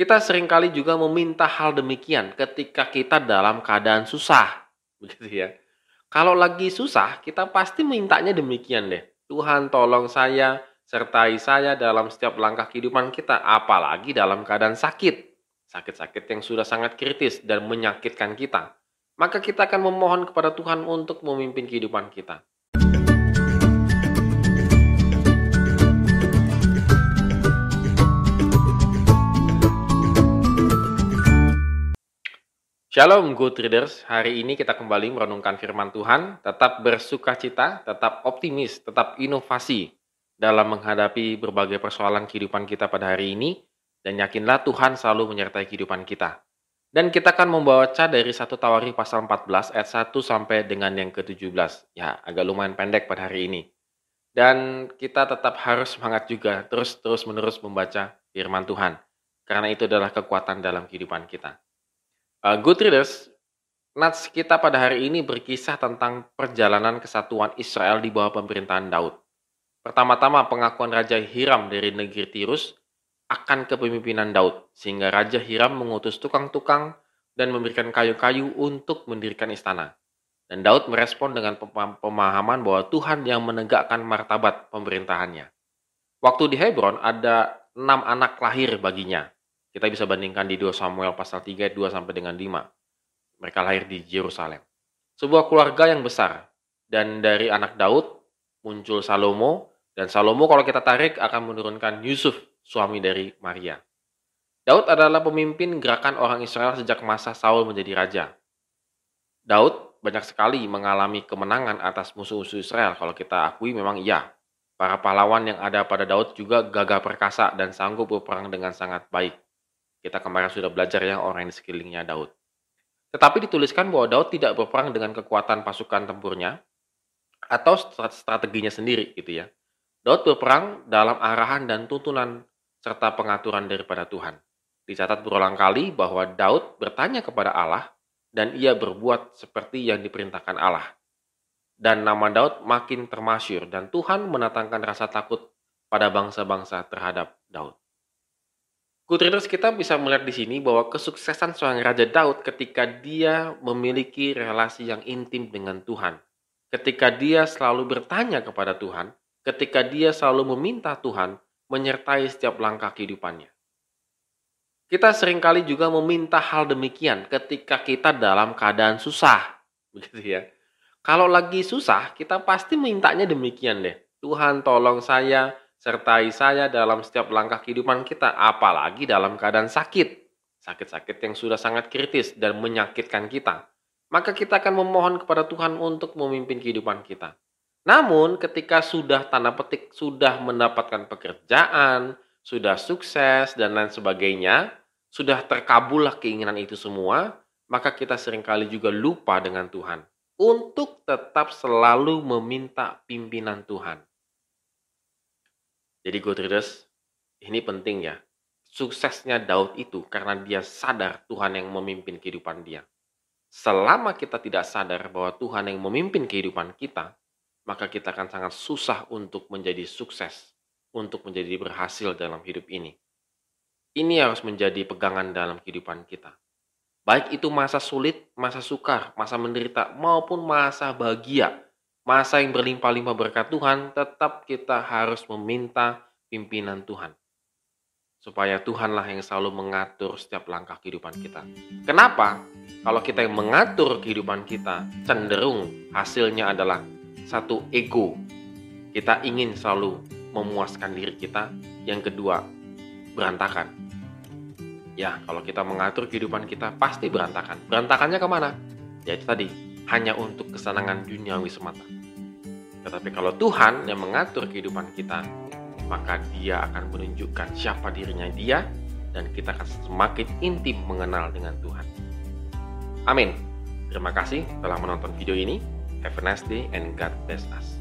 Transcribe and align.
Kita 0.00 0.16
sering 0.16 0.48
kali 0.48 0.72
juga 0.72 0.96
meminta 0.96 1.44
hal 1.44 1.76
demikian 1.76 2.32
ketika 2.32 2.88
kita 2.88 3.20
dalam 3.20 3.60
keadaan 3.60 4.08
susah, 4.08 4.48
begitu 5.04 5.28
ya. 5.28 5.52
Kalau 6.08 6.32
lagi 6.32 6.72
susah, 6.72 7.20
kita 7.20 7.52
pasti 7.52 7.84
mintanya 7.84 8.32
demikian 8.32 8.88
deh. 8.88 9.04
Tuhan 9.28 9.68
tolong 9.68 10.08
saya, 10.08 10.56
sertai 10.88 11.36
saya 11.36 11.76
dalam 11.76 12.08
setiap 12.08 12.40
langkah 12.40 12.72
kehidupan 12.72 13.12
kita, 13.12 13.44
apalagi 13.44 14.16
dalam 14.16 14.40
keadaan 14.40 14.72
sakit. 14.72 15.36
Sakit-sakit 15.68 16.24
yang 16.32 16.40
sudah 16.40 16.64
sangat 16.64 16.96
kritis 16.96 17.44
dan 17.44 17.68
menyakitkan 17.68 18.40
kita. 18.40 18.72
Maka 19.20 19.44
kita 19.44 19.68
akan 19.68 19.84
memohon 19.84 20.32
kepada 20.32 20.56
Tuhan 20.56 20.80
untuk 20.88 21.20
memimpin 21.28 21.68
kehidupan 21.68 22.08
kita. 22.08 22.40
Shalom 32.90 33.38
good 33.38 33.54
readers, 33.62 34.02
hari 34.10 34.42
ini 34.42 34.58
kita 34.58 34.74
kembali 34.74 35.14
merenungkan 35.14 35.54
firman 35.62 35.94
Tuhan, 35.94 36.42
tetap 36.42 36.82
bersuka 36.82 37.38
cita, 37.38 37.86
tetap 37.86 38.26
optimis, 38.26 38.82
tetap 38.82 39.14
inovasi 39.22 39.94
dalam 40.34 40.74
menghadapi 40.74 41.38
berbagai 41.38 41.78
persoalan 41.78 42.26
kehidupan 42.26 42.66
kita 42.66 42.90
pada 42.90 43.14
hari 43.14 43.38
ini, 43.38 43.62
dan 44.02 44.18
yakinlah 44.18 44.66
Tuhan 44.66 44.98
selalu 44.98 45.30
menyertai 45.30 45.70
kehidupan 45.70 46.02
kita. 46.02 46.42
Dan 46.90 47.14
kita 47.14 47.30
akan 47.30 47.62
membaca 47.62 48.10
dari 48.10 48.34
satu 48.34 48.58
Tawari 48.58 48.90
pasal 48.90 49.22
14 49.22 49.70
ayat 49.70 50.10
1 50.10 50.10
sampai 50.18 50.66
dengan 50.66 50.90
yang 50.90 51.14
ke-17. 51.14 51.94
Ya, 51.94 52.18
agak 52.26 52.42
lumayan 52.42 52.74
pendek 52.74 53.06
pada 53.06 53.30
hari 53.30 53.46
ini. 53.46 53.70
Dan 54.34 54.90
kita 54.98 55.30
tetap 55.30 55.62
harus 55.62 55.94
semangat 55.94 56.26
juga 56.26 56.66
terus-terus 56.66 57.22
menerus 57.30 57.62
membaca 57.62 58.18
firman 58.34 58.66
Tuhan. 58.66 58.98
Karena 59.46 59.70
itu 59.70 59.86
adalah 59.86 60.10
kekuatan 60.10 60.58
dalam 60.58 60.90
kehidupan 60.90 61.30
kita. 61.30 61.54
Uh, 62.40 62.56
good 62.56 62.80
readers, 62.80 63.28
Nats 63.92 64.24
kita 64.32 64.56
pada 64.56 64.80
hari 64.80 65.04
ini 65.04 65.20
berkisah 65.20 65.76
tentang 65.76 66.24
perjalanan 66.40 66.96
kesatuan 66.96 67.52
Israel 67.60 68.00
di 68.00 68.08
bawah 68.08 68.32
pemerintahan 68.40 68.88
Daud. 68.88 69.12
Pertama-tama 69.84 70.48
pengakuan 70.48 70.88
Raja 70.88 71.20
Hiram 71.20 71.68
dari 71.68 71.92
negeri 71.92 72.32
Tirus 72.32 72.80
akan 73.28 73.68
kepemimpinan 73.68 74.32
Daud, 74.32 74.72
sehingga 74.72 75.12
Raja 75.12 75.36
Hiram 75.36 75.84
mengutus 75.84 76.16
tukang-tukang 76.16 76.96
dan 77.36 77.52
memberikan 77.52 77.92
kayu-kayu 77.92 78.56
untuk 78.56 79.04
mendirikan 79.04 79.52
istana. 79.52 80.00
Dan 80.48 80.64
Daud 80.64 80.88
merespon 80.88 81.36
dengan 81.36 81.60
pemahaman 82.00 82.64
bahwa 82.64 82.88
Tuhan 82.88 83.28
yang 83.28 83.44
menegakkan 83.44 84.00
martabat 84.00 84.72
pemerintahannya. 84.72 85.44
Waktu 86.24 86.44
di 86.48 86.56
Hebron 86.56 87.04
ada 87.04 87.68
enam 87.76 88.00
anak 88.00 88.40
lahir 88.40 88.80
baginya, 88.80 89.28
kita 89.70 89.86
bisa 89.86 90.02
bandingkan 90.02 90.50
di 90.50 90.58
2 90.58 90.74
Samuel 90.74 91.14
pasal 91.14 91.46
3 91.46 91.70
ayat 91.70 91.74
2 91.78 91.94
sampai 91.94 92.12
dengan 92.14 92.34
5. 92.34 93.38
Mereka 93.38 93.60
lahir 93.62 93.86
di 93.86 94.02
Yerusalem. 94.02 94.58
Sebuah 95.14 95.46
keluarga 95.46 95.86
yang 95.86 96.02
besar. 96.02 96.50
Dan 96.90 97.22
dari 97.22 97.46
anak 97.46 97.78
Daud 97.78 98.18
muncul 98.66 98.98
Salomo. 98.98 99.78
Dan 99.94 100.10
Salomo 100.10 100.50
kalau 100.50 100.66
kita 100.66 100.82
tarik 100.82 101.22
akan 101.22 101.54
menurunkan 101.54 102.02
Yusuf, 102.02 102.34
suami 102.66 102.98
dari 102.98 103.30
Maria. 103.38 103.78
Daud 104.66 104.90
adalah 104.90 105.22
pemimpin 105.22 105.78
gerakan 105.78 106.18
orang 106.18 106.42
Israel 106.42 106.74
sejak 106.74 107.00
masa 107.06 107.30
Saul 107.32 107.62
menjadi 107.62 107.92
raja. 107.94 108.24
Daud 109.46 110.02
banyak 110.02 110.24
sekali 110.24 110.66
mengalami 110.66 111.22
kemenangan 111.24 111.78
atas 111.78 112.12
musuh-musuh 112.18 112.58
Israel. 112.60 112.98
Kalau 112.98 113.14
kita 113.14 113.54
akui 113.54 113.70
memang 113.70 114.02
iya. 114.02 114.34
Para 114.80 114.96
pahlawan 114.98 115.44
yang 115.44 115.60
ada 115.60 115.84
pada 115.84 116.08
Daud 116.08 116.32
juga 116.32 116.64
gagah 116.64 117.04
perkasa 117.04 117.52
dan 117.52 117.70
sanggup 117.70 118.08
berperang 118.08 118.48
dengan 118.48 118.72
sangat 118.72 119.06
baik. 119.12 119.36
Kita 120.00 120.18
kemarin 120.24 120.48
sudah 120.48 120.72
belajar 120.72 121.04
ya 121.04 121.20
orang 121.20 121.48
di 121.48 121.54
sekelilingnya 121.54 122.08
Daud. 122.08 122.32
Tetapi 123.12 123.50
dituliskan 123.50 123.92
bahwa 123.92 124.06
Daud 124.08 124.28
tidak 124.32 124.56
berperang 124.56 124.94
dengan 124.96 125.12
kekuatan 125.12 125.66
pasukan 125.66 126.08
tempurnya 126.08 126.62
atau 127.50 127.74
strateginya 128.08 128.70
sendiri 128.70 129.12
gitu 129.18 129.42
ya. 129.42 129.46
Daud 130.00 130.24
berperang 130.24 130.88
dalam 130.88 131.20
arahan 131.20 131.68
dan 131.68 131.84
tuntunan 131.84 132.46
serta 132.80 133.12
pengaturan 133.12 133.68
daripada 133.68 134.08
Tuhan. 134.08 134.40
Dicatat 134.88 135.20
berulang 135.20 135.58
kali 135.58 135.92
bahwa 135.92 136.24
Daud 136.24 136.80
bertanya 136.80 137.20
kepada 137.20 137.52
Allah 137.52 137.92
dan 138.32 138.56
ia 138.56 138.72
berbuat 138.78 139.36
seperti 139.36 139.84
yang 139.84 140.00
diperintahkan 140.00 140.56
Allah. 140.56 140.86
Dan 141.80 142.04
nama 142.04 142.28
Daud 142.28 142.64
makin 142.64 143.08
termasyur 143.08 143.68
dan 143.68 143.88
Tuhan 143.88 144.28
menatangkan 144.28 144.80
rasa 144.84 145.08
takut 145.08 145.48
pada 145.88 146.12
bangsa-bangsa 146.12 146.84
terhadap 146.92 147.40
Daud. 147.48 147.79
Good 149.10 149.26
readers 149.26 149.50
kita 149.50 149.74
bisa 149.74 149.98
melihat 149.98 150.22
di 150.22 150.30
sini 150.30 150.62
bahwa 150.62 150.86
kesuksesan 150.86 151.58
seorang 151.58 151.82
Raja 151.82 152.06
Daud 152.06 152.46
ketika 152.46 152.86
dia 152.86 153.58
memiliki 153.58 154.30
relasi 154.30 154.86
yang 154.86 155.02
intim 155.02 155.50
dengan 155.50 155.82
Tuhan. 155.82 156.14
Ketika 156.70 157.10
dia 157.10 157.42
selalu 157.42 157.90
bertanya 157.90 158.38
kepada 158.38 158.78
Tuhan, 158.78 159.10
ketika 159.42 159.82
dia 159.82 160.14
selalu 160.14 160.54
meminta 160.54 160.94
Tuhan 160.94 161.42
menyertai 161.66 162.22
setiap 162.30 162.62
langkah 162.62 162.94
kehidupannya. 162.94 163.50
Kita 164.86 165.10
sering 165.10 165.42
kali 165.42 165.66
juga 165.66 165.90
meminta 165.90 166.38
hal 166.38 166.70
demikian 166.70 167.26
ketika 167.26 167.82
kita 167.82 168.14
dalam 168.14 168.54
keadaan 168.54 169.02
susah. 169.02 169.42
Begitu 169.90 170.38
ya. 170.38 170.46
Kalau 171.02 171.26
lagi 171.26 171.66
susah, 171.66 172.14
kita 172.14 172.46
pasti 172.46 172.78
mintanya 172.78 173.26
demikian 173.26 173.82
deh. 173.82 173.98
Tuhan 174.22 174.62
tolong 174.62 175.02
saya, 175.02 175.50
sertai 175.80 176.28
saya 176.28 176.68
dalam 176.68 177.00
setiap 177.00 177.32
langkah 177.32 177.64
kehidupan 177.64 178.04
kita, 178.04 178.36
apalagi 178.36 179.08
dalam 179.08 179.40
keadaan 179.40 179.72
sakit. 179.72 180.20
Sakit-sakit 180.60 181.16
yang 181.24 181.32
sudah 181.32 181.56
sangat 181.56 181.88
kritis 181.88 182.36
dan 182.36 182.60
menyakitkan 182.60 183.32
kita. 183.32 183.64
Maka 184.12 184.36
kita 184.36 184.60
akan 184.60 184.84
memohon 184.84 185.16
kepada 185.24 185.48
Tuhan 185.48 185.80
untuk 185.80 186.20
memimpin 186.20 186.60
kehidupan 186.60 187.00
kita. 187.00 187.32
Namun 187.88 188.36
ketika 188.36 188.84
sudah 188.84 189.24
tanda 189.32 189.56
petik 189.56 189.96
sudah 189.96 190.36
mendapatkan 190.44 191.08
pekerjaan, 191.08 192.12
sudah 192.44 192.76
sukses 192.76 193.56
dan 193.56 193.72
lain 193.72 193.88
sebagainya, 193.88 194.68
sudah 195.08 195.40
terkabullah 195.48 196.20
keinginan 196.20 196.60
itu 196.60 196.76
semua, 196.76 197.40
maka 197.72 197.96
kita 197.96 198.20
sering 198.20 198.44
kali 198.44 198.68
juga 198.68 198.92
lupa 198.92 199.40
dengan 199.40 199.64
Tuhan 199.72 200.04
untuk 200.36 201.08
tetap 201.08 201.56
selalu 201.56 202.20
meminta 202.20 203.00
pimpinan 203.08 203.64
Tuhan. 203.64 204.09
Jadi 206.00 206.18
readers, 206.24 206.88
ini 207.44 207.60
penting 207.60 208.08
ya. 208.08 208.16
Suksesnya 208.70 209.42
Daud 209.42 209.76
itu 209.76 210.06
karena 210.06 210.38
dia 210.38 210.62
sadar 210.62 211.26
Tuhan 211.26 211.58
yang 211.58 211.68
memimpin 211.68 212.16
kehidupan 212.22 212.62
dia. 212.62 212.86
Selama 213.50 214.14
kita 214.14 214.38
tidak 214.38 214.62
sadar 214.62 215.10
bahwa 215.10 215.34
Tuhan 215.34 215.68
yang 215.68 215.82
memimpin 215.82 216.30
kehidupan 216.30 216.78
kita, 216.78 217.18
maka 217.66 217.90
kita 217.90 218.14
akan 218.14 218.30
sangat 218.30 218.54
susah 218.54 219.10
untuk 219.10 219.50
menjadi 219.50 219.82
sukses, 219.84 220.54
untuk 220.94 221.26
menjadi 221.26 221.58
berhasil 221.58 222.14
dalam 222.14 222.40
hidup 222.46 222.70
ini. 222.70 222.94
Ini 223.90 224.22
harus 224.22 224.46
menjadi 224.46 224.86
pegangan 224.86 225.34
dalam 225.34 225.58
kehidupan 225.58 226.06
kita. 226.06 226.30
Baik 227.02 227.34
itu 227.34 227.50
masa 227.50 227.82
sulit, 227.82 228.30
masa 228.38 228.62
sukar, 228.62 229.10
masa 229.18 229.34
menderita, 229.34 229.90
maupun 229.98 230.46
masa 230.46 230.94
bahagia 230.94 231.58
masa 232.04 232.40
yang 232.40 232.50
berlimpah-limpah 232.50 233.16
berkat 233.16 233.52
Tuhan, 233.52 233.92
tetap 233.92 234.48
kita 234.48 234.80
harus 234.80 235.24
meminta 235.28 236.08
pimpinan 236.32 236.82
Tuhan. 236.84 237.12
Supaya 238.20 238.60
Tuhanlah 238.60 239.08
yang 239.08 239.24
selalu 239.24 239.48
mengatur 239.64 240.20
setiap 240.20 240.44
langkah 240.52 240.76
kehidupan 240.76 241.16
kita. 241.24 241.40
Kenapa? 241.88 242.44
Kalau 242.84 243.00
kita 243.00 243.24
yang 243.24 243.32
mengatur 243.32 243.96
kehidupan 244.04 244.44
kita, 244.44 244.84
cenderung 245.08 245.72
hasilnya 245.96 246.52
adalah 246.52 246.84
satu 247.24 247.64
ego. 247.72 248.16
Kita 248.92 249.24
ingin 249.24 249.56
selalu 249.56 250.04
memuaskan 250.36 250.92
diri 250.92 251.16
kita. 251.16 251.48
Yang 251.88 252.12
kedua, 252.12 252.44
berantakan. 253.16 253.72
Ya, 255.00 255.16
kalau 255.24 255.40
kita 255.40 255.64
mengatur 255.64 256.04
kehidupan 256.04 256.44
kita, 256.44 256.76
pasti 256.76 257.08
berantakan. 257.08 257.56
Berantakannya 257.72 258.18
ke 258.20 258.28
mana? 258.28 258.52
Ya 259.08 259.16
itu 259.16 259.24
tadi, 259.24 259.48
hanya 259.90 260.14
untuk 260.14 260.54
kesenangan 260.54 261.02
duniawi 261.04 261.50
semata. 261.50 261.82
Tetapi 262.86 263.08
kalau 263.12 263.34
Tuhan 263.36 263.84
yang 263.90 264.00
mengatur 264.00 264.46
kehidupan 264.46 264.94
kita, 264.96 265.26
maka 265.90 266.22
dia 266.32 266.62
akan 266.70 266.94
menunjukkan 266.94 267.58
siapa 267.58 267.90
dirinya 267.90 268.30
dia 268.30 268.62
dan 269.10 269.26
kita 269.34 269.50
akan 269.58 269.66
semakin 269.84 270.28
intim 270.40 270.78
mengenal 270.86 271.34
dengan 271.34 271.58
Tuhan. 271.58 271.86
Amin. 273.10 273.34
Terima 273.90 274.14
kasih 274.14 274.46
telah 274.62 274.78
menonton 274.78 275.10
video 275.18 275.34
ini. 275.34 275.58
Have 276.06 276.16
a 276.16 276.22
nice 276.22 276.46
day 276.46 276.70
and 276.70 276.94
God 276.94 277.10
bless 277.26 277.42
us. 277.58 277.79